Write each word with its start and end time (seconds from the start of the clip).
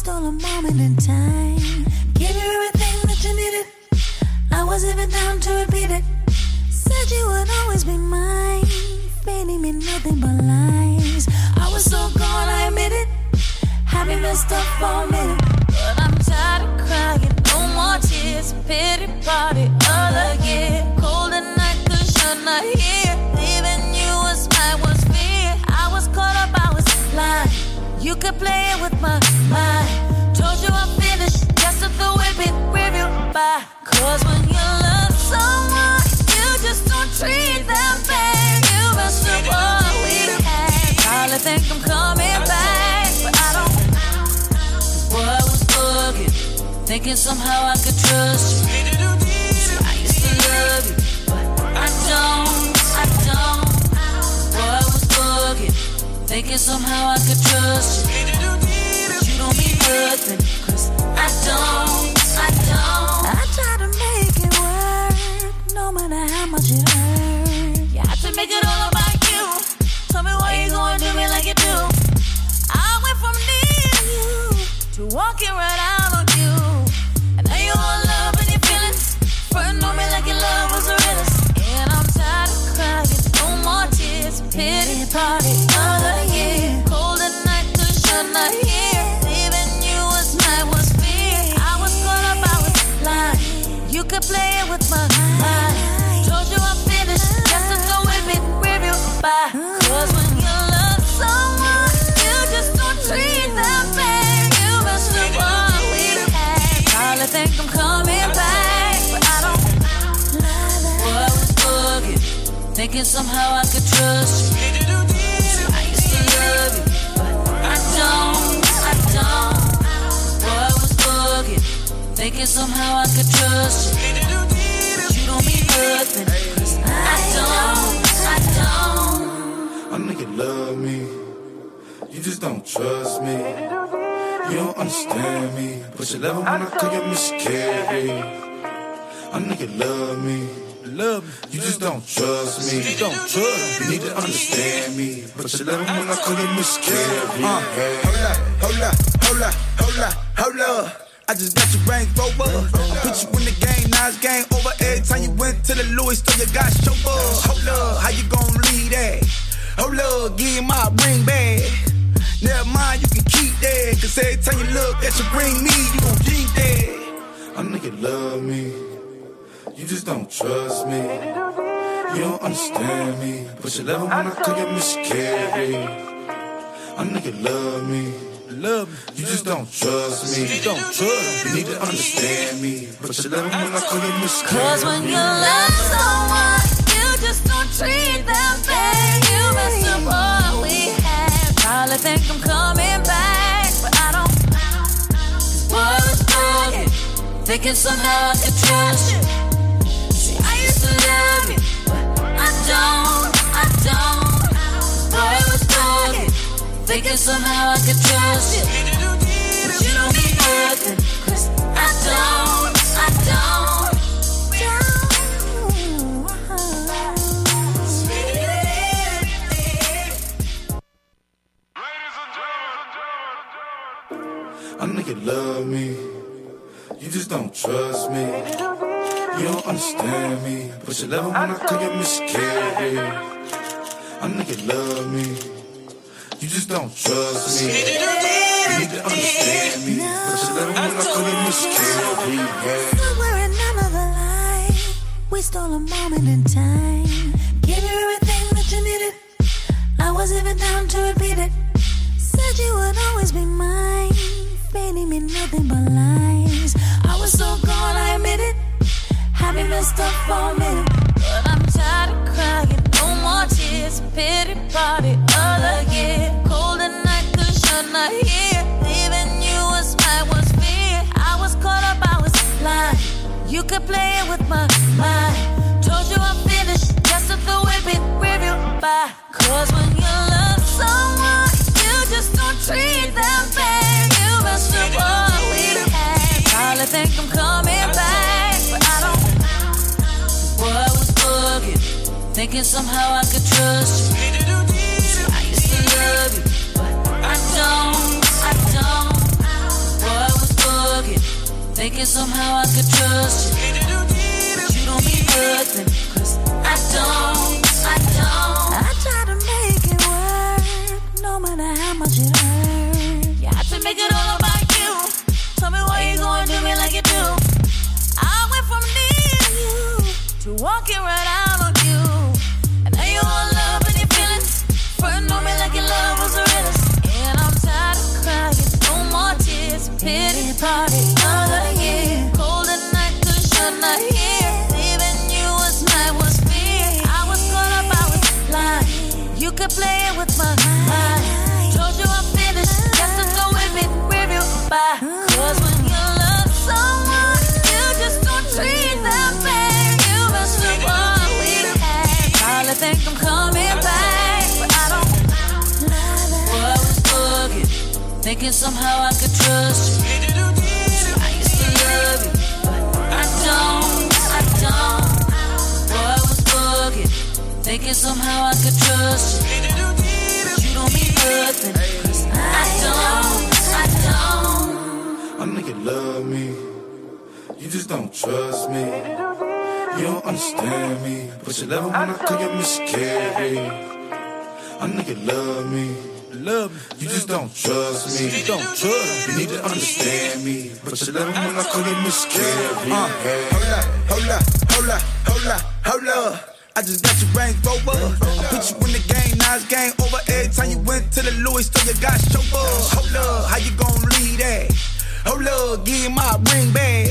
stole 0.00 0.24
a 0.24 0.32
moment 0.32 0.80
in 0.80 0.96
time. 0.96 1.84
Gave 2.14 2.34
you 2.40 2.48
everything 2.56 2.96
that 3.08 3.20
you 3.22 3.32
needed. 3.36 3.66
I 4.50 4.64
was 4.64 4.82
even 4.82 5.10
down 5.10 5.40
to 5.40 5.50
repeat 5.62 5.90
it. 5.90 6.04
Said 6.70 7.06
you 7.14 7.22
would 7.26 7.50
always 7.60 7.84
be 7.84 7.98
mine. 7.98 8.64
Feeding 9.24 9.60
me 9.60 9.72
nothing 9.72 10.18
but 10.18 10.36
lies. 10.52 11.28
I 11.64 11.68
was 11.70 11.84
so 11.84 12.00
gone, 12.16 12.48
I 12.48 12.68
admit 12.68 12.92
it. 12.92 13.08
Having 13.84 14.22
messed 14.22 14.50
up 14.50 14.64
for 14.80 15.04
a. 15.04 15.36
But 15.76 15.96
I'm 16.04 16.16
tired 16.30 16.62
of 16.64 16.72
crying. 16.86 17.34
No 17.52 17.58
more 17.76 17.98
tears. 18.00 18.54
Pity 18.66 19.06
party 19.26 19.66
all 19.92 20.14
again. 20.32 20.96
Cold 20.98 21.34
at 21.38 21.44
night, 21.60 21.78
cause 21.90 22.08
you're 22.16 22.42
not 22.42 22.64
here. 22.64 23.14
Leaving 23.36 23.84
you 24.00 24.12
was 24.24 24.48
my 24.56 24.72
worst 24.82 25.04
fear. 25.12 25.52
I 25.68 25.90
was 25.92 26.08
caught 26.16 26.36
up, 26.42 26.52
I 26.66 26.72
was 26.72 26.86
blind. 27.12 27.50
You 28.00 28.16
could 28.16 28.38
play 28.38 28.62
it 28.72 28.80
with 28.80 28.89
Told 30.34 30.60
you 30.60 30.68
I'm 30.68 30.92
by. 33.32 33.64
Cause 33.82 34.22
when 34.24 34.44
you 34.44 34.66
love 34.84 35.16
someone, 35.16 36.04
you 36.28 36.46
just 36.60 36.84
don't 36.86 37.08
treat 37.16 37.64
them 37.64 37.94
fair. 38.04 38.60
You 38.68 38.92
up 39.00 39.88
we 40.04 40.28
had. 40.44 40.96
Probably 41.00 41.38
think 41.38 41.64
I'm 41.72 41.80
coming 41.80 42.44
back, 42.44 43.08
but 43.24 43.34
I 43.40 43.48
don't. 43.56 43.72
I 45.16 45.44
was. 45.44 45.60
Thinking 46.84 47.16
somehow 47.16 47.72
I 47.72 47.76
could 47.76 47.96
trust 47.96 48.64
you. 48.64 49.78
I 49.80 49.94
used 49.96 50.20
to 50.24 50.32
love 50.44 50.84
you, 50.90 50.96
but 51.26 51.46
I 51.72 51.88
don't, 52.10 52.76
I 53.00 53.04
don't. 53.28 53.64
Boy, 54.52 54.60
I 54.60 54.82
was 54.92 55.04
bugging. 55.14 55.74
Thinking 56.28 56.58
somehow 56.58 57.14
I 57.14 57.16
could 57.16 57.40
trust 57.40 58.06
you. 58.10 58.39
Nothing, 59.90 60.38
cause 60.66 60.90
I 61.18 61.26
don't, 61.46 62.14
I 62.38 62.48
don't. 62.70 63.24
I 63.26 63.42
try 63.56 63.74
to 63.82 63.88
make 63.98 64.36
it 64.38 64.52
work, 64.62 65.74
no 65.74 65.90
matter 65.90 66.32
how 66.32 66.46
much 66.46 66.70
it 66.70 66.88
hurt. 66.88 67.78
You 67.92 68.00
have 68.00 68.20
to 68.20 68.32
make 68.36 68.50
it 68.50 68.64
all 68.64 68.88
about 68.88 69.18
you. 69.30 69.42
Tell 70.08 70.22
me 70.22 70.30
why 70.38 70.62
you 70.62 70.70
gonna 70.70 70.98
do 70.98 71.12
me 71.14 71.26
like 71.28 71.46
you 71.46 71.54
do. 71.54 71.74
I 72.70 73.00
went 73.02 73.18
from 73.18 73.34
near 73.50 73.92
you 74.14 74.30
to 74.94 75.02
walking 75.16 75.50
right 75.50 75.80
out 75.92 75.99
thinking 112.90 113.04
somehow 113.04 113.54
I 113.54 113.62
could 113.62 113.86
trust 113.86 114.50
you. 114.50 114.58
I 115.70 115.86
used 115.94 116.10
to 116.10 116.18
love 116.34 116.74
you, 116.74 116.82
but 117.14 117.62
I 117.62 117.78
don't, 117.94 118.66
I 118.82 118.94
don't. 119.14 119.62
Boy, 120.42 120.50
I 120.50 120.74
was 120.74 120.92
bugging, 120.98 121.62
thinking 122.16 122.46
somehow 122.46 122.96
I 122.96 123.06
could 123.14 123.30
trust 123.30 123.94
you. 123.94 124.00
But 124.98 125.14
you 125.14 125.22
don't 125.30 125.44
mean 125.46 125.64
nothing, 125.70 126.26
'cause 126.26 126.74
I 126.82 127.16
don't, 127.36 127.94
I 128.26 128.38
don't. 128.58 129.94
I 129.94 129.96
know 129.98 130.14
you 130.18 130.28
love 130.42 130.76
me. 130.76 130.98
You 132.10 132.20
just 132.20 132.40
don't 132.40 132.66
trust 132.66 133.22
me. 133.22 133.36
You 134.50 134.56
don't 134.62 134.76
understand 134.76 135.54
me. 135.54 135.84
But 135.96 136.10
you 136.12 136.18
love 136.18 136.38
it 136.38 136.44
when 136.50 136.62
I 136.62 136.66
call 136.66 136.92
you. 136.92 137.02
I 139.32 139.38
know 139.38 139.54
you 139.54 139.68
love 139.78 140.24
me. 140.24 140.69
Love 140.86 141.24
me. 141.24 141.52
You 141.52 141.60
just 141.60 141.80
don't 141.80 142.06
trust 142.06 142.72
me. 142.72 142.80
You 142.80 142.96
don't 142.96 143.12
trust 143.12 143.80
me. 143.80 143.86
You 143.86 143.92
need 143.92 144.00
to 144.00 144.16
understand 144.16 144.96
me. 144.96 145.24
But 145.36 145.52
you 145.52 145.64
love 145.66 145.80
it 145.80 145.86
when 145.86 146.08
I 146.08 146.16
call 146.16 146.40
you. 146.40 146.48
Uh, 146.48 147.60
hold 148.00 148.24
up, 148.24 148.36
hold 148.60 148.80
up, 148.80 148.94
hold 149.20 149.42
up, 149.42 149.54
hold 149.76 149.98
up, 150.00 150.14
hold 150.38 150.60
up. 150.60 151.08
I 151.28 151.34
just 151.34 151.54
got 151.54 151.68
your 151.74 151.84
range 151.84 152.08
rover. 152.16 152.64
Put 153.04 153.22
you 153.22 153.28
in 153.28 153.44
the 153.44 153.56
game, 153.60 153.90
now 153.90 154.08
it's 154.08 154.18
game 154.18 154.44
over. 154.56 154.72
Every 154.80 155.04
time 155.04 155.22
you 155.22 155.30
went 155.36 155.62
to 155.64 155.74
the 155.74 155.84
Louis 155.94 156.16
store, 156.16 156.40
you 156.40 156.50
got 156.52 156.72
chauffeur. 156.72 157.12
Hold 157.44 157.68
up, 157.68 158.02
how 158.02 158.10
you 158.10 158.24
gon' 158.32 158.48
leave 158.72 158.90
that? 158.90 159.20
Hold 159.78 160.00
up, 160.00 160.38
give 160.38 160.64
my 160.64 160.88
ring 161.04 161.24
back. 161.24 161.60
Never 162.42 162.68
mind, 162.72 163.02
you 163.02 163.08
can 163.08 163.24
keep 163.28 163.52
that. 163.60 164.00
Cause 164.00 164.16
every 164.16 164.42
time 164.42 164.58
you 164.58 164.72
look 164.72 164.96
at 165.04 165.12
your 165.20 165.28
ring 165.36 165.62
me, 165.62 165.76
you 165.92 166.00
gon' 166.00 166.18
keep 166.24 166.48
that. 166.56 167.52
I 167.58 167.62
know 167.62 167.76
you 167.76 167.92
love 168.00 168.42
me. 168.42 168.89
You 169.80 169.86
just 169.86 170.04
don't 170.04 170.30
trust 170.30 170.86
me. 170.88 171.00
You 171.00 172.20
don't 172.20 172.42
understand 172.42 173.18
me. 173.18 173.48
But 173.62 173.78
you 173.78 173.84
love 173.84 174.02
it 174.02 174.08
when 174.14 174.26
I 174.26 174.30
call 174.30 174.58
you 174.58 174.66
Miss 174.74 174.94
Carey. 175.08 175.74
I 175.74 177.04
know 177.04 177.18
you 177.18 177.32
love 177.40 177.88
me. 177.88 178.12
Love 178.50 178.90
me. 178.90 178.96
You 179.16 179.24
just 179.24 179.46
don't 179.46 179.64
trust 179.72 180.36
me. 180.36 180.54
You 180.54 180.62
don't 180.62 180.76
trust 180.76 181.46
me. 181.46 181.50
You 181.50 181.56
need 181.56 181.66
to 181.72 181.80
understand 181.80 182.60
me. 182.60 182.88
But 183.00 183.24
you 183.24 183.30
love 183.30 183.46
it 183.46 183.52
when 183.56 183.72
I 183.72 183.80
call 183.80 184.04
you 184.04 184.12
Miss 184.20 184.42
Carey. 184.42 184.60
Cause 184.60 184.84
when 184.84 185.02
you 185.08 185.16
love 185.16 185.76
someone, 185.88 186.60
you 186.92 187.06
just 187.24 187.40
don't 187.48 187.70
treat 187.72 188.20
them 188.28 188.54
fair. 188.60 189.16
You 189.32 189.40
messed 189.56 189.88
up 189.88 190.04
what 190.04 190.60
we 190.60 190.92
had. 191.00 191.56
Probably 191.56 191.96
think 191.96 192.20
I'm 192.28 192.40
coming 192.44 193.00
back, 193.08 193.72
but 193.80 193.96
I 193.96 194.12
don't. 194.12 194.28
Boy, 195.72 195.80
I 195.80 196.04
was 196.04 196.20
bugging, 196.28 196.92
thinking 197.46 197.72
somehow 197.72 198.28
I 198.28 198.36
could 198.36 198.56
trust 198.60 199.16
you. 199.16 199.39
Thinking 206.90 207.16
somehow 207.16 207.70
I 207.70 207.78
could 207.86 208.00
trust 208.02 208.50
you. 208.56 208.64
But 209.62 209.78
you 209.84 209.92
don't 209.94 210.12
mean 210.18 210.34
nothing, 210.42 210.98
'cause 211.24 211.46
I 211.86 211.88
don't, 212.08 212.74
I 213.04 213.08
don't. 213.30 213.94
I 224.82 224.86
know 224.86 225.02
you 225.10 225.16
love 225.30 225.66
me. 225.66 225.86
You 227.00 227.08
just 227.16 227.28
don't 227.30 227.54
trust 227.54 228.10
me. 228.10 228.26
You 229.38 229.44
don't 229.50 229.66
understand 229.72 230.42
me. 230.42 230.72
But 230.84 230.94
you 231.00 231.06
love 231.14 231.26
it 231.26 231.34
when 231.38 231.50
I 231.52 231.82
you 231.84 231.90
Miss 232.00 232.14
Carey. 232.32 232.98
I 234.22 234.26
know 234.34 234.44
you 234.50 234.58
love 234.72 235.06
me. 235.14 235.59
You 236.40 236.48
just 236.48 236.70
don't 236.70 236.88
trust 236.96 237.60
me. 237.60 237.68
You 237.68 238.78
need 238.78 238.90
to 238.96 239.04
understand 239.04 239.84
me. 239.84 239.98
But 239.98 240.40
you 240.40 240.54
love 240.56 240.68
it 240.68 240.74
when 240.74 240.76
I 240.78 241.04
call 241.04 241.20
you 241.28 241.36
Miss 241.44 241.60
Carey. 241.76 242.34
Yeah. 242.34 242.96
Somewhere 242.96 243.36
in 243.44 243.52
another 243.52 244.06
life, 244.16 245.04
we 245.30 245.42
stole 245.42 245.74
a 245.74 245.78
moment 245.78 246.26
in 246.26 246.42
time. 246.44 247.04
Gave 247.60 247.82
you 247.84 247.94
everything 248.04 248.44
that 248.56 248.72
you 248.72 248.82
needed. 248.82 249.14
I 249.98 250.12
was 250.12 250.32
even 250.32 250.56
down 250.56 250.88
to 250.88 251.12
repeat 251.12 251.36
it. 251.36 251.52
Said 252.16 252.58
you 252.58 252.72
would 252.74 252.96
always 253.10 253.32
be 253.32 253.44
mine. 253.44 254.14
Feeding 254.72 255.10
me 255.10 255.20
nothing 255.20 255.68
but 255.68 255.92
lies. 255.92 256.74
I 257.04 257.18
was 257.20 257.32
so 257.32 257.58
gone, 257.66 257.96
I 257.96 258.14
admit 258.14 258.40
it. 258.40 258.56
Having 259.34 259.68
messed 259.68 260.00
up 260.00 260.14
for 260.26 260.52
a 260.52 260.58
minute. 260.58 260.88
But 261.16 261.50
I'm 261.50 261.66
tired 261.66 262.16
of 262.16 262.34
crying. 262.34 262.89
No 263.00 263.14
more 263.24 263.46
tears. 263.46 264.02
Pity 264.14 264.54
party 264.72 265.16
all 265.40 265.62
again. 265.80 266.44
Cold 266.46 266.80
at 266.80 266.92
night, 267.04 267.26
cause 267.36 267.58
you're 267.66 267.88
not 267.92 268.12
here. 268.12 268.62
Leaving 268.84 269.32
you 269.42 269.60
was 269.72 269.96
my 270.04 270.22
worst 270.30 270.52
fear. 270.60 271.00
I 271.16 271.36
was 271.40 271.54
caught 271.56 271.84
up, 271.90 271.98
I 272.12 272.20
was 272.20 272.32
blind. 272.60 272.98
You 273.48 273.62
could 273.62 273.84
play 273.86 274.10
it 274.20 274.28
with 274.28 274.42
my 274.48 274.66
mind. 274.96 275.36
Told 275.82 276.06
you 276.12 276.18
I'm 276.20 276.36
finished, 276.48 276.92
just 277.10 277.30
to 277.30 277.36
throw 277.44 277.62
it 277.74 277.82
with 277.88 278.02
review 278.20 278.56
by. 278.80 279.10
Cause 279.32 279.72
when 279.72 279.90
you 279.96 280.14
love 280.36 280.62
someone, 280.80 281.50
you 281.82 281.94
just 282.14 282.34
don't 282.36 282.58
treat 282.66 283.10
them 283.14 283.42
fair. 283.56 284.00
You 284.20 284.30
messed 284.44 284.76
up 284.76 284.90
what 285.00 285.40
we 285.50 285.64
had. 285.96 286.44
Probably 286.52 286.86
think 286.86 287.10
I'm 287.18 287.28
coming 287.28 287.88
back, 287.96 287.99
thinking 292.40 292.64
somehow 292.64 293.12
I 293.12 293.24
could 293.24 293.44
trust 293.44 294.16
you. 294.16 294.16
I 295.28 295.44
used 295.52 295.68
to 295.68 295.80
love 295.92 296.32
you, 296.32 296.44
but 296.72 296.88
I 297.20 297.36
don't, 297.52 298.24
I 298.48 298.52
don't. 298.72 299.12
What 300.00 300.32
was 300.40 300.52
book? 300.56 301.04
Thinking 301.76 302.06
somehow 302.06 302.64
I 302.64 302.66
could 302.72 302.88
trust 302.96 303.52
you. 303.52 303.84
But 304.56 304.72
you 304.72 304.84
don't 304.88 305.04
mean 305.04 305.24
nothing. 305.36 305.84
Cause 306.16 306.38
I 306.64 306.76
don't, 306.96 307.60
I 307.84 307.96
don't. 308.16 308.72
I 308.72 308.90
try 309.04 309.20
to 309.28 309.36
make 309.52 309.84
it 309.92 310.00
work, 310.08 310.64
no 311.20 311.38
matter 311.44 311.78
how 311.78 311.92
much 311.92 312.16
it 312.16 312.34
hurts. 312.40 313.36
You 313.42 313.48
have 313.48 313.68
to 313.68 313.84
make 313.84 313.98
it 313.98 314.12
all 314.16 314.36
about 314.40 314.64
you. 314.80 314.90
Tell 315.60 315.70
me 315.70 315.80
why 315.84 316.08
you 316.08 316.16
gonna 316.16 316.46
do 316.46 316.58
me 316.64 316.74
like 316.74 316.94
you 316.94 317.02
do. 317.02 317.22
I 318.16 318.48
went 318.48 318.64
from 318.64 318.82
needing 318.96 319.56
you 319.60 320.08
to 320.40 320.54
walking 320.64 320.96
right 321.04 321.19
thinking 358.50 358.72
somehow 358.72 359.02
I 359.02 359.12
could 359.12 359.34
trust 359.34 360.00
you. 360.00 360.34
I 361.22 361.30
used 361.38 361.56
to 361.60 361.68
love 361.86 362.22
you, 362.24 362.32
but 362.64 362.82
I 363.12 363.24
don't, 363.46 364.10
I 364.26 364.42
don't. 364.64 365.06
Boy, 365.86 366.02
I 366.02 366.18
was 366.26 366.40
bugging, 366.50 367.10
thinking 367.62 367.94
somehow 367.94 368.50
I 368.50 368.54
could 368.62 368.76
trust 368.84 369.42
you. 369.42 369.70
But 370.46 370.64
you 370.64 370.74
don't 370.74 370.92
mean 370.94 371.14
nothing. 371.14 371.76
I 372.32 372.66
don't, 372.82 373.50
I 373.72 373.86
don't. 374.06 375.40
I 375.40 375.44
know 375.46 375.66
you 375.68 375.74
love 375.84 376.24
me. 376.26 376.46
You 377.58 377.70
just 377.70 377.88
don't 377.88 378.12
trust 378.12 378.68
me. 378.70 378.84
You 379.96 380.06
don't 380.10 380.24
understand 380.24 381.02
me. 381.04 381.30
But 381.44 381.60
you 381.60 381.66
love 381.68 381.86
it 381.86 381.92
when 381.92 382.50
I 382.50 382.56
Miss 382.56 382.78
Carey. 382.78 383.58
I 384.80 384.86
know 384.88 385.02
you 385.02 385.14
love 385.14 385.72
me. 385.72 386.19
Love 386.32 386.70
me. 386.70 387.02
You 387.02 387.08
just 387.08 387.26
don't 387.26 387.52
trust 387.54 388.20
me. 388.20 388.38
You 388.38 388.46
don't 388.46 388.62
trust 388.62 389.28
me. 389.28 389.34
You 389.34 389.38
need 389.40 389.48
to 389.48 389.64
understand 389.64 390.44
me. 390.44 390.70
But 390.84 390.94
you 391.02 391.12
love 391.12 391.28
it 391.28 391.34
when 391.34 391.56
I 391.58 391.64
call 391.66 391.82
you 391.82 391.96
Miss 392.06 392.24
Carey. 392.30 392.86
Uh, 392.86 393.08
hold 393.50 393.66
up, 393.66 393.84
hold 394.06 394.30
up, 394.30 394.42
hold 394.70 394.90
up, 394.90 395.02
hold 395.26 395.46
up, 395.46 395.60
hold 395.84 396.08
up. 396.08 396.56
I 396.76 396.82
just 396.82 397.02
got 397.02 397.18
your 397.18 397.30
range 397.34 397.58
rover. 397.66 398.14
Put 398.46 398.62
you 398.70 398.76
in 398.78 398.92
the 398.94 399.02
game, 399.10 399.38
now 399.38 399.56
it's 399.56 399.66
game 399.66 399.92
over. 399.98 400.22
Every 400.30 400.54
time 400.54 400.70
you 400.70 400.78
went 400.86 401.10
to 401.12 401.22
the 401.22 401.32
Louis 401.42 401.66
store, 401.66 401.82
you 401.82 401.98
got 402.00 402.20
chauffeur. 402.20 402.62
Hold 402.94 403.16
up, 403.16 403.50
how 403.50 403.58
you 403.58 403.74
gon' 403.74 403.98
leave 404.14 404.38
that? 404.38 404.70
Hold 405.26 405.46
up, 405.46 405.84
give 405.84 406.12
my 406.12 406.38
ring 406.54 406.70
back. 406.72 407.10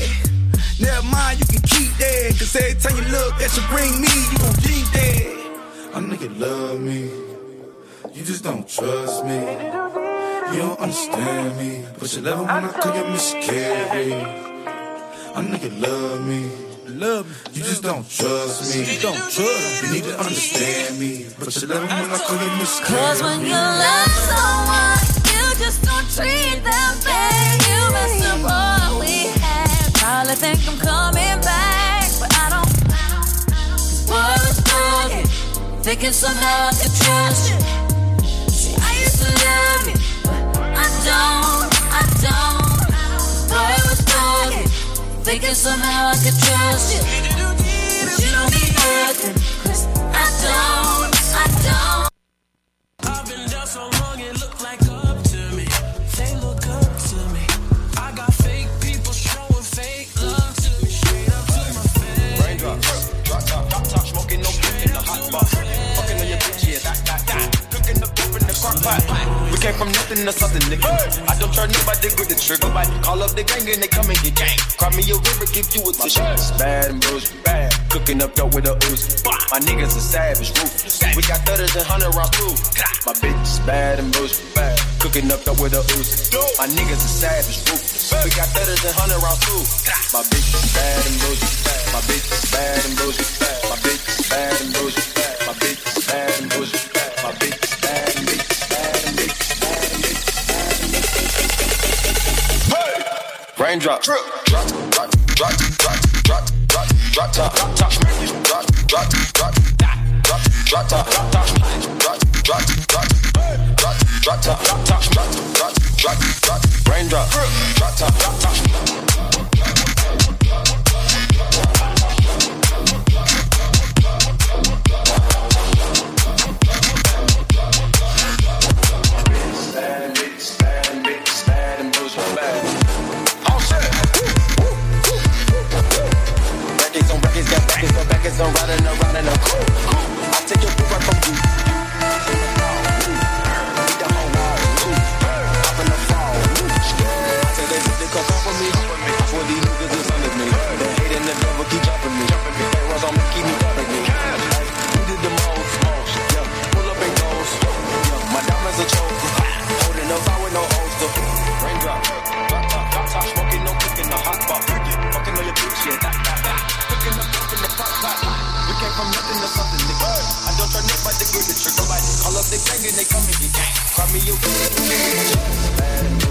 Never 0.80 1.04
mind, 1.06 1.40
you 1.40 1.46
can 1.46 1.60
keep 1.68 1.92
that. 2.00 2.34
Cause 2.40 2.56
every 2.56 2.80
time 2.80 2.96
you 2.96 3.04
look 3.12 3.36
at 3.36 3.52
your 3.52 3.68
ring 3.68 4.00
me, 4.00 4.08
you 4.32 4.38
gon' 4.40 4.56
keep 4.64 4.86
that. 4.96 5.92
I 5.92 6.00
know 6.00 6.16
you 6.16 6.28
love 6.40 6.80
me. 6.80 7.29
You 8.20 8.26
just 8.26 8.44
don't 8.44 8.68
trust 8.68 9.24
me. 9.24 9.38
You 10.52 10.58
don't 10.60 10.78
understand 10.78 11.56
me. 11.56 11.86
But 11.98 12.14
you 12.14 12.20
love 12.20 12.40
it 12.40 12.52
when 12.52 12.64
I 12.66 12.72
call 12.78 12.94
you 12.94 13.04
Miss 13.12 13.32
Carey. 13.32 14.12
I 14.12 15.40
know 15.40 15.56
you 15.56 15.70
love 15.80 16.26
me. 16.28 16.50
Love 16.86 17.26
me. 17.26 17.34
You 17.54 17.62
just 17.62 17.82
don't 17.82 18.04
trust 18.10 18.76
me. 18.76 18.92
You 18.92 19.00
don't 19.00 19.16
trust 19.16 19.82
me. 19.82 19.88
You 19.88 19.94
need 19.94 20.04
to 20.04 20.18
understand 20.18 21.00
me. 21.00 21.28
But 21.38 21.56
you 21.62 21.68
love 21.68 21.82
it 21.82 21.88
when 21.88 22.10
I 22.12 22.18
call 22.18 22.36
you 22.36 22.56
Miss 22.60 22.80
Carey. 22.80 23.00
Cause 23.00 23.22
when 23.22 23.40
you 23.40 23.56
love 23.56 24.12
someone, 24.28 25.00
you 25.32 25.44
just 25.56 25.80
don't 25.80 26.04
treat 26.12 26.60
them 26.60 26.92
fair. 27.00 27.56
You 27.72 27.80
mess 27.88 28.20
up 28.28 28.44
all 28.44 29.00
we 29.00 29.32
had. 29.40 29.94
Probably 29.94 30.34
think 30.34 30.60
I'm 30.68 30.76
coming 30.76 31.40
back, 31.40 32.04
but 32.20 32.28
I 32.36 32.52
don't. 32.52 32.68
Boy, 34.04 34.12
I 34.12 34.36
was 34.44 34.60
bugging, 34.68 35.82
thinking 35.82 36.12
somehow 36.12 36.68
I 36.68 36.72
could 36.76 36.92
trust 37.00 37.48
you. 37.48 37.69
Don't, 41.20 41.68
I 41.92 42.02
don't. 42.24 42.90
Boy, 43.50 43.76
was 43.88 44.00
thinking 45.24 45.54
somehow 45.54 46.12
I 46.12 46.16
could 46.22 46.38
trust 46.44 46.86
you. 46.94 47.02
But 48.04 48.14
you 48.22 48.32
I 50.12 50.26
don't, 50.44 51.12
I 51.34 51.46
don't. 51.66 52.08
I've 53.10 53.24
been 53.28 53.44
down 53.50 53.66
so 53.66 53.82
long, 54.00 54.18
it 54.20 54.34
look 54.40 54.56
like 54.62 54.82
up 54.88 55.22
to 55.32 55.40
me. 55.56 55.66
They 56.16 56.32
look 56.40 56.64
up 56.78 56.92
to 57.10 57.18
me. 57.34 57.44
I 57.98 58.12
got 58.16 58.32
fake 58.34 58.70
people 58.80 59.12
showing 59.12 59.66
fake 59.76 60.08
love 60.16 60.56
to 60.64 60.70
me. 60.82 60.90
Straight 60.90 61.28
up 61.36 61.46
to 61.54 61.60
my 61.76 61.84
face. 62.00 62.40
Raindrop, 62.40 62.80
drop 63.24 63.44
top, 63.44 63.68
drop 63.68 63.84
top, 63.88 64.06
smoking 64.06 64.40
no 64.40 64.50
in 64.84 64.92
the 64.92 65.02
hot 65.04 65.20
spot. 65.24 65.48
Fucking 65.48 66.20
on 66.20 66.28
your 66.28 66.38
bitch, 66.38 66.66
yeah, 66.66 66.78
that, 66.78 66.98
that, 67.06 67.26
that. 67.26 67.59
Crock 68.60 68.76
pot. 68.84 69.00
We 69.48 69.56
came 69.56 69.72
from 69.72 69.88
nothing 69.88 70.20
to 70.28 70.32
something, 70.32 70.60
nigga. 70.68 70.92
I 71.24 71.32
don't 71.40 71.52
try 71.52 71.64
nobody 71.64 72.12
with 72.20 72.28
the 72.28 72.36
trigger. 72.36 72.68
But 72.68 72.84
call 73.00 73.22
up 73.24 73.32
the 73.32 73.40
gang 73.40 73.64
and 73.64 73.80
they 73.80 73.88
come 73.88 74.04
and 74.04 74.20
get 74.20 74.36
gang. 74.36 74.58
Cry 74.76 74.92
me 74.92 75.00
a 75.08 75.16
river, 75.16 75.48
give 75.48 75.64
you 75.72 75.80
a 75.80 75.92
tissue. 75.96 76.20
Bad 76.60 76.92
and 76.92 77.00
boujee, 77.00 77.32
bad. 77.40 77.72
Cooking 77.88 78.20
up 78.20 78.36
dope 78.36 78.52
with 78.54 78.68
a 78.68 78.76
Uzi. 78.92 79.24
My 79.24 79.58
niggas 79.64 79.96
are 79.96 80.04
savage, 80.04 80.52
ruthless. 80.60 81.00
We 81.16 81.22
got 81.24 81.40
thudders 81.48 81.74
and 81.74 81.86
hundred 81.88 82.12
rounds 82.12 82.36
too. 82.36 82.52
My 83.08 83.16
bitch 83.16 83.42
is 83.42 83.58
bad 83.64 83.98
and 83.98 84.12
boujee, 84.12 84.44
bad. 84.54 84.76
Cooking 85.00 85.32
up 85.32 85.40
dope 85.42 85.58
with 85.58 85.72
a 85.72 85.80
Uzi. 85.96 86.28
My 86.60 86.68
niggas 86.68 87.00
are 87.00 87.16
savage, 87.24 87.64
ruthless. 87.64 88.12
We 88.12 88.30
got 88.36 88.48
thudders 88.52 88.84
and 88.84 88.92
hundred 88.92 89.24
rounds 89.24 89.40
too. 89.40 89.60
My 90.12 90.20
bitch 90.28 90.52
is 90.52 90.68
bad 90.76 91.00
and 91.08 91.16
boujee, 91.24 91.48
bad. 91.64 91.80
My 91.96 92.00
bitch 92.04 92.28
is 92.28 92.44
bad 92.52 92.84
and 92.84 92.94
boujee, 93.00 93.24
bad. 93.40 93.56
My 93.72 93.76
bitch 93.80 94.04
is 94.04 94.20
bad 94.28 94.52
and 94.60 94.70
boujee, 94.76 95.06
bad. 95.16 95.36
My 95.48 95.54
bitch 95.56 95.80
is 95.80 96.04
bad 96.04 96.28
and 96.44 96.50
boujee, 96.52 96.89
raindrop. 103.70 104.02
Drop, 104.02 104.18
drop, 104.46 104.66
drop, 104.66 105.10
drop, 105.36 105.52
drop, 105.78 105.94
drop, 106.24 106.44
drop 106.66 106.90
drop 107.12 107.32
drop, 107.32 107.32
drop, 107.32 107.52
drop, 107.52 108.00
drop, 108.86 109.10
drop 109.10 109.10
drop 110.66 110.88
drop, 110.88 110.88
drop, 110.88 111.08
drop, 111.08 111.56
drop, 111.70 112.18
drop 112.42 112.60
drop 112.60 113.06
drop, 114.00 114.26
drop, 114.26 114.26
drop, 114.26 114.56
drop, 117.10 118.18
drop 118.20 118.58
drop. 119.30 119.49
I'm 138.42 138.54
riding 138.54 138.86
around 138.86 139.16
in 139.16 139.28
a 139.28 139.32
coupe. 139.32 139.70
I 140.32 140.42
take 140.46 140.62
your 140.62 140.72
book 140.76 140.90
right 140.90 141.02
from 141.02 141.34
you. 141.34 141.59
With 171.34 171.46
the 171.46 171.54
trigger, 171.54 171.86
like 171.88 172.02
call 172.22 172.36
up 172.36 172.46
the 172.50 172.58
gang 172.66 172.82
and 172.86 172.96
they 172.96 173.04
come 173.04 173.22
and 173.22 173.38
get 173.38 173.52
gang. 173.52 173.74
Cry 173.94 174.06
me 174.12 174.18
a 174.18 174.34
bitch, 174.34 176.29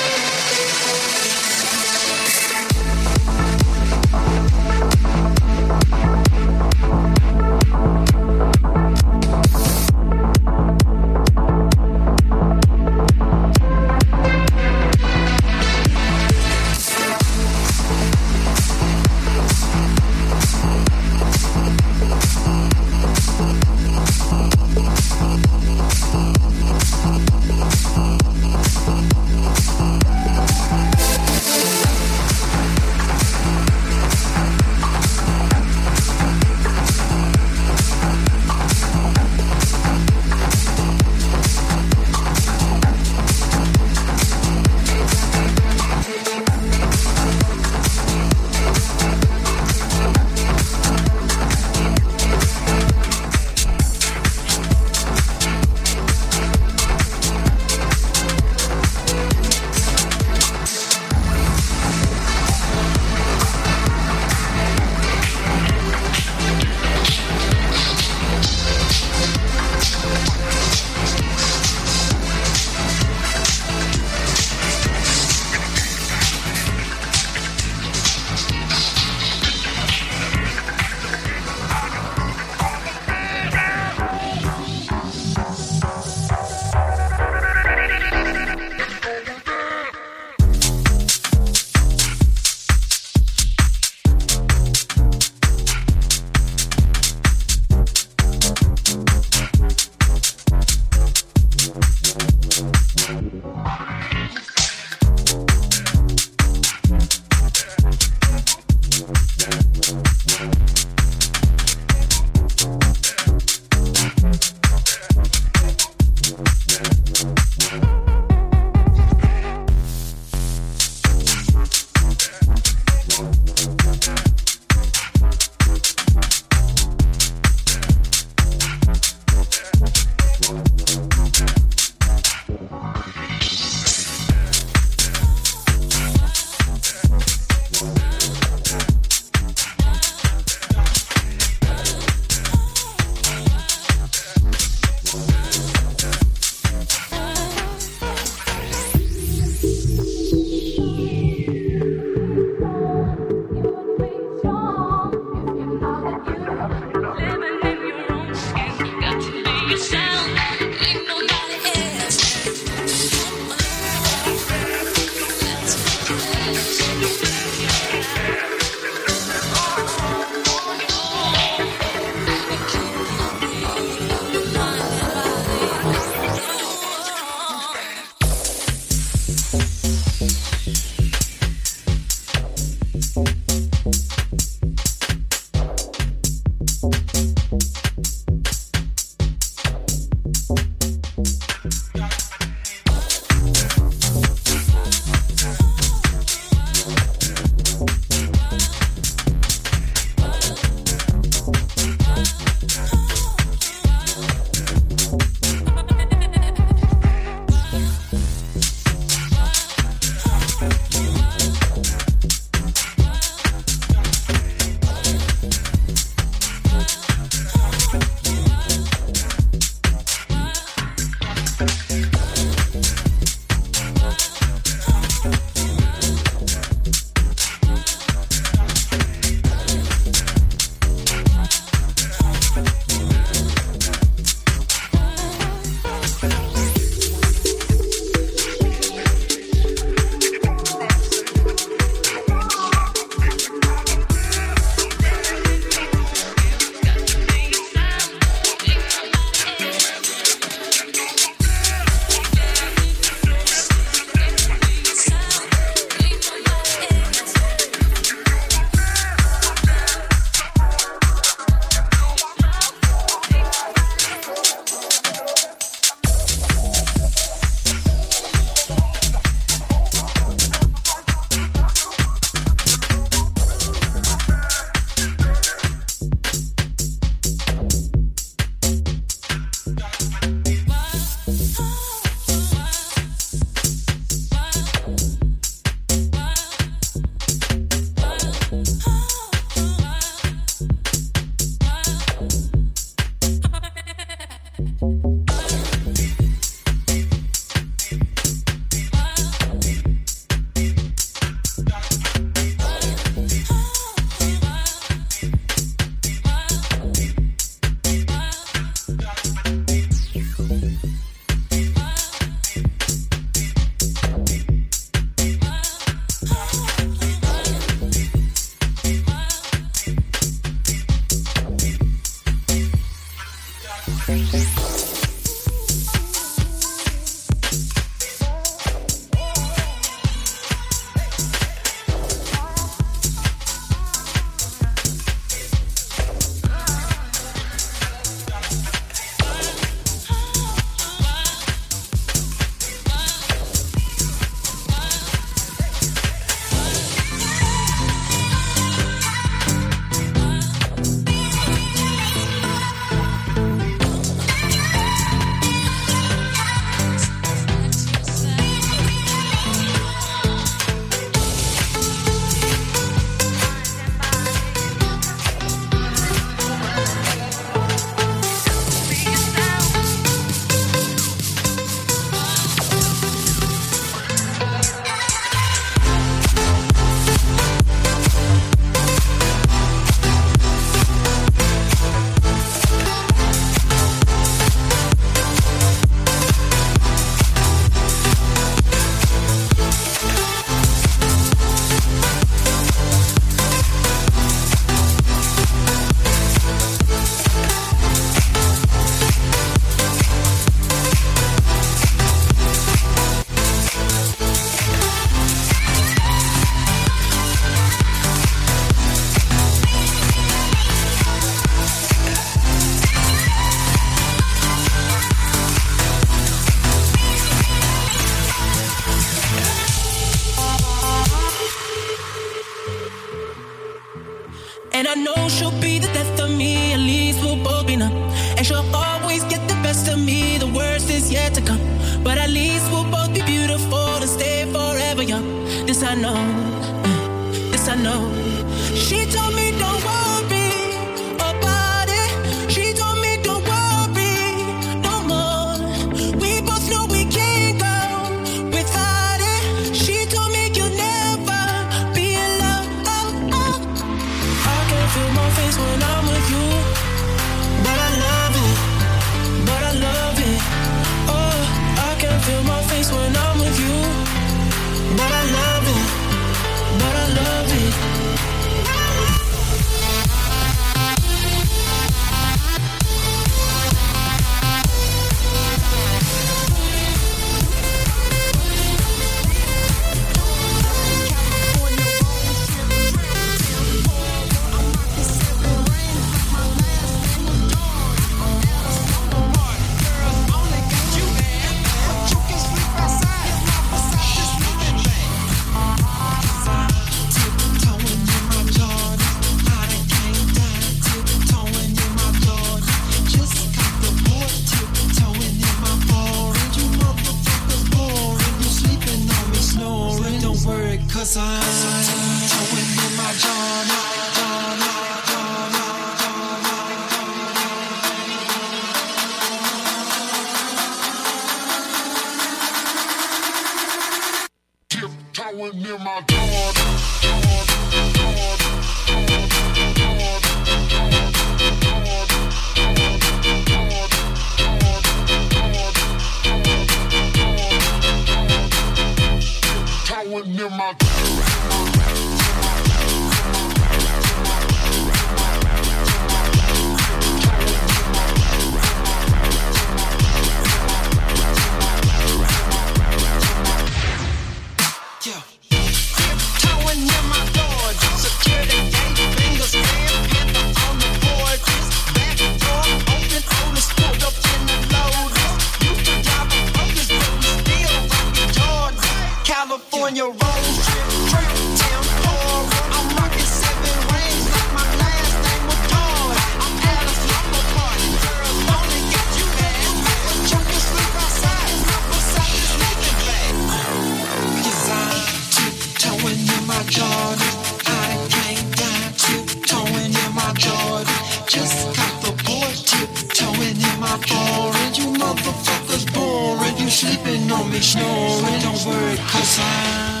sleeping 596.81 597.31
on 597.31 597.47
me, 597.51 597.59
snoring. 597.59 598.41
Don't 598.41 598.65
worry, 598.65 598.97
cause 598.97 599.39
I'm. 599.39 600.00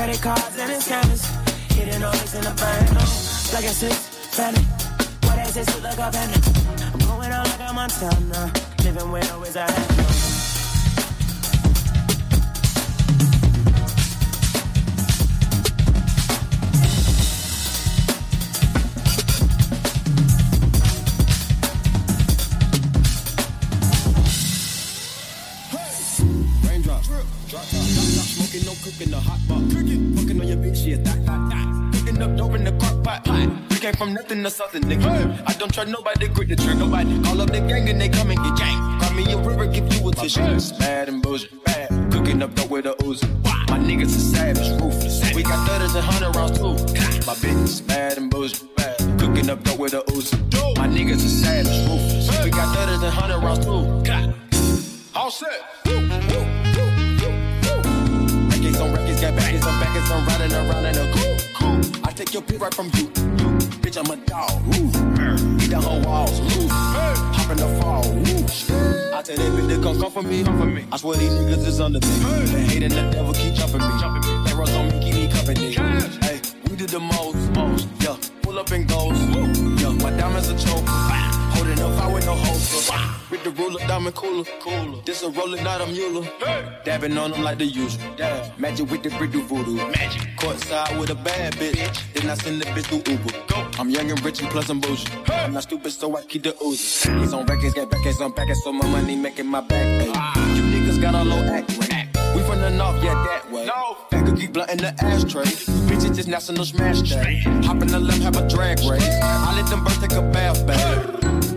Credit 0.00 0.22
cards 0.22 0.58
and 0.58 0.72
it's 0.72 0.88
scammers. 0.88 1.74
Hitting 1.74 2.02
all 2.02 2.12
this 2.12 2.34
in 2.34 2.40
the 2.40 2.54
burn. 2.56 2.94
Like 3.52 3.66
a 3.66 3.68
six, 3.68 3.98
family. 4.34 4.62
What 5.24 5.46
is 5.46 5.52
this? 5.52 5.82
Look 5.82 5.98
up 5.98 6.14
and 6.14 6.84
I'm 6.84 6.98
going 7.00 7.30
out 7.30 7.46
like 7.46 7.68
a 7.68 7.72
Montana. 7.74 8.34
Uh, 8.34 8.82
living 8.82 9.12
where 9.12 9.30
always 9.34 9.58
I 9.58 9.70
have. 9.70 10.29
From 34.00 34.14
nothing 34.14 34.42
to 34.42 34.48
something, 34.48 34.82
nigga. 34.84 35.44
I 35.46 35.52
don't 35.58 35.70
trust 35.74 35.90
nobody, 35.90 36.26
grip 36.28 36.48
the 36.48 36.56
trigger. 36.56 36.86
Nobody 36.86 37.22
call 37.22 37.38
up 37.42 37.50
the 37.50 37.60
gang 37.60 37.86
and 37.90 38.00
they 38.00 38.08
come 38.08 38.30
and 38.30 38.42
get 38.42 38.56
gang. 38.56 38.98
Call 38.98 39.12
me 39.12 39.30
a 39.30 39.36
river, 39.36 39.66
give 39.66 39.92
you 39.92 40.08
a 40.08 40.12
tissue. 40.12 40.40
It's 40.40 40.72
bad 40.72 41.10
and 41.10 41.22
bullshit, 41.22 41.62
bad. 41.64 41.90
Cooking 42.10 42.40
up 42.40 42.54
dope 42.54 42.70
with 42.70 42.86
a 42.86 42.94
Uzi. 43.04 43.28
My 43.68 43.78
niggas 43.78 44.16
are 44.16 44.28
savage, 44.36 44.70
ruthless. 44.80 45.34
We 45.34 45.42
got 45.42 45.68
thudders 45.68 45.94
and 45.94 46.02
hundred 46.02 46.34
rounds 46.34 46.58
too. 46.58 46.72
My 47.26 47.34
bitch 47.42 47.62
is 47.62 47.82
bad 47.82 48.16
and 48.16 48.30
bullshit, 48.30 48.74
bad. 48.74 48.96
Cooking 49.20 49.50
up 49.50 49.62
dope 49.64 49.78
with 49.78 49.92
a 49.92 50.00
Uzi. 50.16 50.38
My 50.78 50.88
niggas 50.88 51.22
are 51.22 51.36
savage, 51.44 51.80
ruthless. 51.86 52.42
We 52.42 52.50
got 52.50 52.74
thudders 52.74 53.02
and 53.02 53.12
hundred 53.12 53.40
rounds 53.44 53.66
too. 53.66 53.84
All 55.14 55.30
set. 55.30 55.60
Records 58.48 58.80
on 58.80 58.92
records, 58.94 59.20
got 59.20 59.36
backers 59.36 59.66
on 59.66 59.78
backers, 59.78 60.10
I'm 60.10 60.26
riding 60.26 60.52
around 60.56 60.86
in 60.86 60.96
a 60.96 61.12
coupe. 61.12 62.08
I 62.08 62.12
take 62.12 62.32
your 62.32 62.42
beat 62.42 62.60
right 62.60 62.72
from 62.72 62.90
you. 62.94 63.12
you. 63.36 63.69
Bitch, 63.90 63.98
I'm 63.98 64.10
a 64.12 64.24
dog. 64.24 64.50
Ooh. 64.76 65.64
Eat 65.64 65.70
the 65.70 65.80
whole 65.80 66.00
walls. 66.02 66.38
Ooh. 66.38 66.68
Hop 66.68 67.50
in 67.50 67.56
the 67.56 67.66
fall. 67.80 68.06
Ooh. 68.06 69.16
I 69.16 69.20
tell 69.20 69.36
that 69.36 69.50
bitch 69.52 69.68
to 69.68 69.82
come 69.82 70.00
come 70.00 70.12
for 70.12 70.22
me. 70.22 70.44
Come 70.44 70.58
for 70.60 70.66
me. 70.66 70.84
I 70.92 70.96
swear 70.96 71.16
these 71.16 71.32
niggas 71.32 71.66
is 71.66 71.80
under 71.80 71.98
me. 71.98 72.06
Hey. 72.06 72.44
They 72.44 72.62
hating 72.62 72.90
the 72.90 73.10
devil 73.10 73.34
keep 73.34 73.54
jumping 73.54 73.80
me. 73.80 73.90
Jumping 73.98 74.30
me. 74.30 74.44
They 74.46 74.54
run 74.54 74.70
on 74.70 74.88
me, 74.90 75.00
keep 75.04 75.14
me 75.16 75.28
company. 75.28 75.74
Hey, 76.22 76.40
we 76.70 76.76
did 76.76 76.90
the 76.90 77.00
most, 77.00 77.50
most. 77.50 77.88
Yeah, 77.98 78.16
pull 78.42 78.60
up 78.60 78.70
and 78.70 78.86
the 83.50 83.62
ruler, 83.62 83.80
diamond 83.86 84.14
cooler, 84.14 84.44
cooler. 84.60 85.02
This 85.04 85.22
a 85.22 85.30
roller, 85.30 85.60
not 85.62 85.80
a 85.80 85.86
mule. 85.86 86.26
Dabbing 86.84 87.16
on 87.16 87.32
them 87.32 87.42
like 87.42 87.58
the 87.58 87.64
usual. 87.64 88.02
Dab. 88.16 88.58
Magic 88.58 88.90
with 88.90 89.02
the 89.02 89.10
brick 89.10 89.32
do 89.32 89.42
voodoo. 89.42 89.76
Magic. 89.76 90.22
Courtside 90.36 90.98
with 90.98 91.10
a 91.10 91.14
bad 91.14 91.54
bitch. 91.54 92.12
Then 92.14 92.30
I 92.30 92.34
send 92.34 92.60
the 92.60 92.66
bitch 92.66 92.88
to 92.88 93.10
Uber. 93.10 93.32
Go. 93.48 93.70
I'm 93.78 93.90
young 93.90 94.10
and 94.10 94.24
rich 94.24 94.40
and 94.40 94.50
plus 94.50 94.68
I'm 94.68 94.80
bougie. 94.80 95.06
I'm 95.28 95.52
not 95.52 95.64
stupid, 95.64 95.92
so 95.92 96.16
I 96.16 96.22
keep 96.22 96.42
the 96.42 96.56
ooze. 96.62 97.04
He's 97.04 97.32
on 97.32 97.46
records, 97.46 97.74
get 97.74 97.90
back, 97.90 98.20
on 98.20 98.32
back, 98.32 98.54
so 98.56 98.72
my 98.72 98.86
money 98.86 99.16
making 99.16 99.46
my 99.46 99.60
back. 99.60 99.84
Hey. 100.00 100.12
Ah. 100.14 100.54
You 100.54 100.62
niggas 100.62 101.00
got 101.00 101.14
a 101.14 101.24
low 101.24 101.42
act 101.42 101.70
rate. 101.78 102.08
We 102.34 102.42
from 102.42 102.60
the 102.60 102.70
north, 102.70 103.02
yeah, 103.02 103.14
that 103.14 103.50
way. 103.50 103.66
No. 103.66 103.96
Faggot 104.10 104.38
keep 104.38 104.52
blunt 104.52 104.70
in 104.70 104.78
the 104.78 104.94
ashtray. 105.04 105.44
Bitches 105.88 106.14
just 106.14 106.28
national 106.28 106.64
smash 106.64 107.02
day. 107.02 107.40
Hop 107.64 107.82
in 107.82 107.88
the 107.88 107.98
left, 107.98 108.22
have 108.22 108.36
a 108.36 108.48
drag 108.48 108.78
race. 108.80 109.08
I 109.22 109.56
let 109.56 109.68
them 109.68 109.82
birds 109.84 109.98
take 109.98 110.12
a 110.12 110.22
bath 110.22 110.66
bag. 110.66 111.09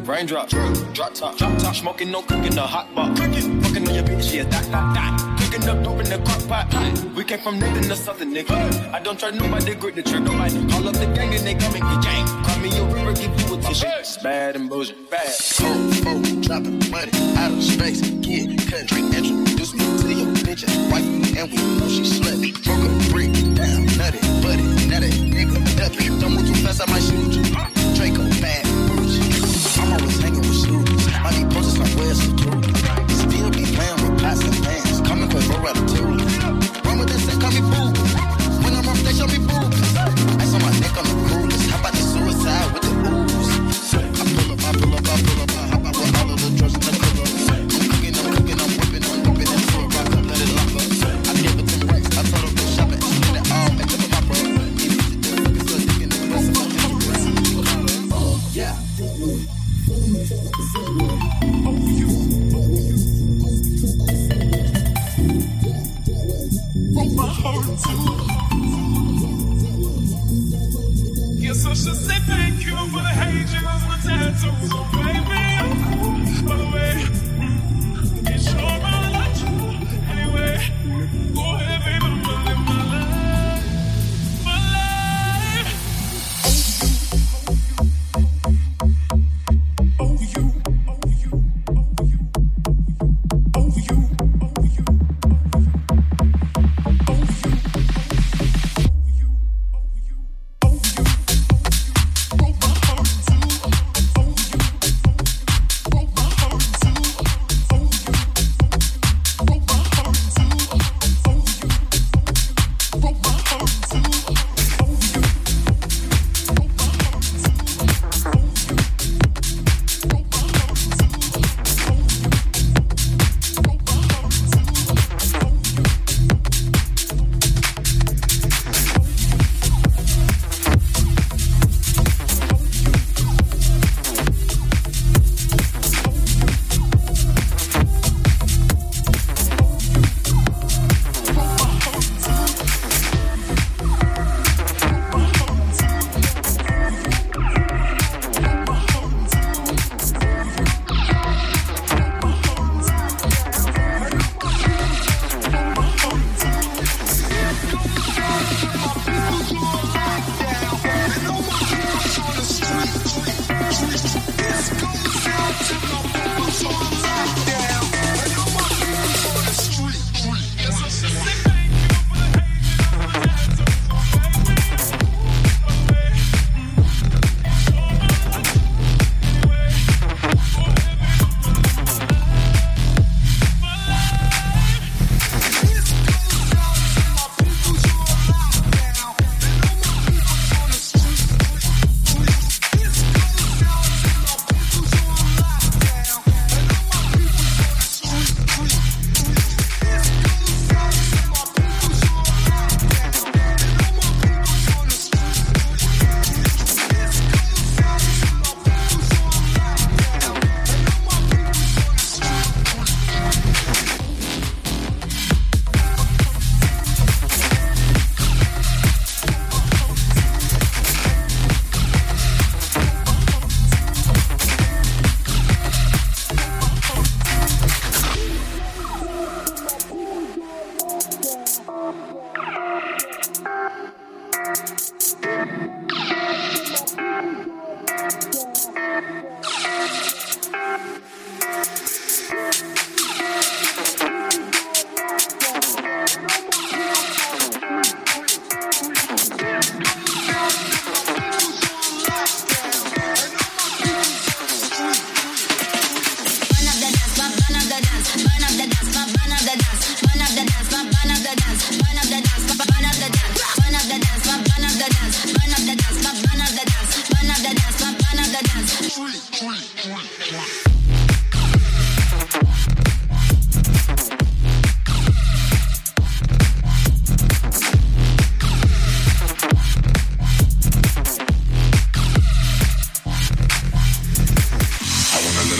Raindrop, 0.05 0.49
drop 0.49 1.13
top, 1.13 1.37
drop 1.37 1.57
top, 1.59 1.75
smoking, 1.75 2.11
no 2.11 2.21
cooking, 2.21 2.53
the 2.55 2.61
hot 2.61 2.93
pot. 2.93 3.15
Cooking, 3.15 3.61
fucking 3.61 3.87
on 3.87 3.95
your 3.95 4.03
bitch, 4.03 4.33
yeah, 4.33 4.43
that, 4.43 4.63
that, 4.69 4.93
that. 4.93 5.39
Cooking 5.39 5.69
up 5.69 5.81
dope 5.81 5.99
in 5.99 6.09
the 6.09 6.17
crock 6.25 6.45
pot. 6.49 7.15
We 7.15 7.23
came 7.23 7.39
from 7.39 7.57
nothing 7.57 7.83
to 7.83 7.95
something, 7.95 8.29
nigga. 8.33 8.91
I 8.93 8.99
don't 8.99 9.17
try 9.17 9.31
nobody, 9.31 9.75
grip 9.75 9.95
the 9.95 10.03
trigger. 10.03 10.25
Nobody 10.25 10.67
call 10.67 10.87
up 10.89 10.95
the 10.95 11.05
gang 11.05 11.33
and 11.33 11.45
they 11.47 11.55
come 11.55 11.73
and 11.75 11.83
get 11.83 12.03
gang. 12.03 12.27
Call 12.43 12.59
me 12.59 12.69
a 12.77 12.83
river, 12.83 13.13
give 13.13 13.39
you 13.39 13.55
a 13.55 13.61
tissue. 13.61 13.87
It's 13.87 14.17
bad 14.17 14.57
and 14.57 14.69
bullshit, 14.69 15.09
bad. 15.09 15.31
Cold, 15.57 15.95
fold, 16.03 16.41
dropping 16.41 16.79
money 16.91 17.11
out 17.39 17.51
of 17.53 17.63
space. 17.63 18.01
Kid, 18.01 18.59
country, 18.69 19.01
introduce 19.07 19.73
me 19.73 19.85
to 20.03 20.13
your 20.13 20.27
bitch 20.43 20.67
and 20.67 20.91
wife, 20.91 21.05
and 21.37 21.49
we 21.49 21.57
know 21.79 21.87
she 21.87 22.03
slutty. 22.03 22.51
Broke 22.65 22.83
a 22.83 22.91
brick 23.09 23.31
down, 23.55 23.85
nutty, 23.95 24.19
buddy. 24.43 24.63
Now 24.91 24.99
that 24.99 25.15
nigga 25.15 25.63
ducky. 25.77 26.09
Don't 26.19 26.35
move 26.35 26.45
too 26.45 26.55
fast, 26.55 26.81
I 26.81 26.91
might 26.91 27.01
shoot 27.01 27.35
you. 27.39 27.72
Need 31.31 31.49
posters 31.51 31.79
like 31.79 31.95
where's 31.97 32.19
the 32.19 32.36
truth. 32.36 32.65
Still 33.12 33.49
be 33.49 33.65
playing 33.75 33.99
with 34.01 34.21
pots 34.21 34.43
and 34.43 34.63
pans. 34.63 35.01
Coming 35.01 35.29
with 35.29 35.47
roll 35.47 35.59
ratatouille. 35.59 36.86
Run 36.86 36.99
with 36.99 37.09
this 37.09 37.31
and 37.31 37.41
call 37.41 37.51
me 37.51 37.62
boo. 37.62 37.92
Yes, 71.41 71.65
I 71.65 71.73
should 71.73 71.95
say 71.95 72.19
thank 72.27 72.63
you 72.63 72.75
for 72.75 73.01
the 73.01 73.09
you 73.09 73.59
the 73.89 73.97
tattoos 74.03 74.92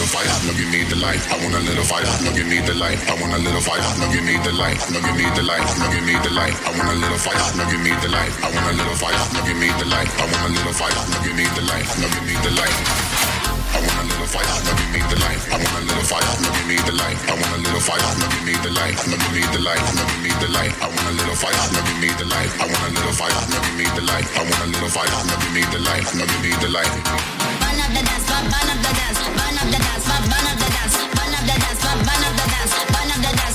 little 0.04 0.20
fire, 0.20 0.36
no 0.44 0.52
give 0.52 0.68
me 0.68 0.84
the 0.84 0.96
light. 1.00 1.22
I 1.32 1.36
want 1.40 1.54
a 1.56 1.60
little 1.64 1.84
fire, 1.84 2.04
no 2.20 2.30
give 2.36 2.46
me 2.46 2.60
the 2.60 2.74
light. 2.76 3.00
I 3.08 3.16
want 3.16 3.32
a 3.32 3.40
little 3.40 3.60
fire, 3.64 3.80
no 3.96 4.04
give 4.12 4.24
me 4.24 4.36
the 4.44 4.52
light. 4.52 4.76
No 4.92 5.00
give 5.00 5.16
me 5.16 5.24
the 5.32 5.42
light, 5.42 5.64
no 5.80 5.86
give 5.88 6.04
me 6.04 6.12
the 6.20 6.28
light. 6.28 6.52
I 6.60 6.70
want 6.76 6.92
a 6.92 6.96
little 7.00 7.16
fire, 7.16 7.40
no 7.56 7.64
give 7.72 7.80
me 7.80 7.92
the 8.04 8.10
light. 8.12 8.32
I 8.44 8.52
want 8.52 8.68
a 8.68 8.74
little 8.76 8.98
fire, 9.00 9.16
no 9.32 9.40
give 9.48 9.56
me 9.56 9.68
the 9.80 9.86
light. 9.88 10.10
I 10.20 10.24
want 10.28 10.44
a 10.44 10.50
little 10.52 10.76
fire, 10.76 11.00
no 11.08 11.16
give 11.24 11.36
me 11.36 11.46
the 11.56 11.62
light. 11.64 11.88
No 11.96 12.06
give 12.12 12.26
me 12.28 12.36
the 12.36 12.52
light. 12.52 12.76
I 13.72 13.80
want 13.80 13.96
a 13.96 14.04
little 14.04 14.28
fire, 14.28 14.56
no 14.60 14.72
give 14.76 14.92
me 14.92 15.00
the 15.08 15.16
light. 15.24 15.40
I 15.48 15.56
want 15.56 15.72
a 15.72 15.82
little 15.88 16.04
fire, 16.04 16.32
no 16.36 16.48
give 16.52 16.68
me 16.68 16.76
the 16.84 16.94
light. 17.00 17.18
I 17.24 17.34
want 17.40 17.52
a 17.54 17.60
little 17.64 17.84
fire, 17.88 18.10
no 18.20 18.26
give 18.28 18.44
me 18.44 18.54
the 18.60 18.70
light. 18.76 18.96
No 19.08 19.14
give 19.16 19.32
me 19.32 19.42
the 19.56 19.60
light, 19.64 19.84
no 19.96 20.02
give 20.04 20.20
me 20.20 20.32
the 20.36 20.48
light. 20.52 20.72
I 20.84 20.86
want 20.92 21.06
a 21.08 21.14
little 21.16 21.38
fire, 21.40 21.64
no 21.72 21.80
give 21.80 22.00
me 22.04 22.10
the 22.12 22.26
light. 22.28 22.50
I 22.60 22.64
want 22.68 22.84
a 22.84 22.90
little 22.92 23.16
fire, 23.16 23.40
no 23.48 23.56
give 23.56 23.76
me 23.80 23.86
the 23.88 24.04
light. 24.04 24.26
I 24.36 24.42
want 24.44 24.60
a 24.60 24.68
little 24.68 24.92
fire, 24.92 25.16
no 25.24 25.34
give 25.40 25.54
me 25.56 25.62
the 25.72 25.80
light. 25.80 26.04
No 26.12 26.24
give 26.28 26.42
me 26.44 26.52
the 26.60 26.68
light 26.76 27.43
burn 27.74 27.82
up 27.82 27.92
the 27.92 28.06
dance, 28.06 28.24
burn 28.30 28.70
up 28.70 28.78
the 28.82 28.92
dance, 28.94 29.18
burn 29.18 29.58
up 29.58 29.66
the 29.66 29.78
dance, 29.82 30.06
burn 30.06 30.46
up 30.46 30.58
the 30.58 30.68
dance, 30.70 30.96
burn 31.14 31.34
up 31.34 31.44
the 31.44 32.46
dance, 32.50 32.74
burn 32.92 33.10
up 33.10 33.16
the 33.16 33.36
dance. 33.36 33.53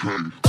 Okay. 0.00 0.47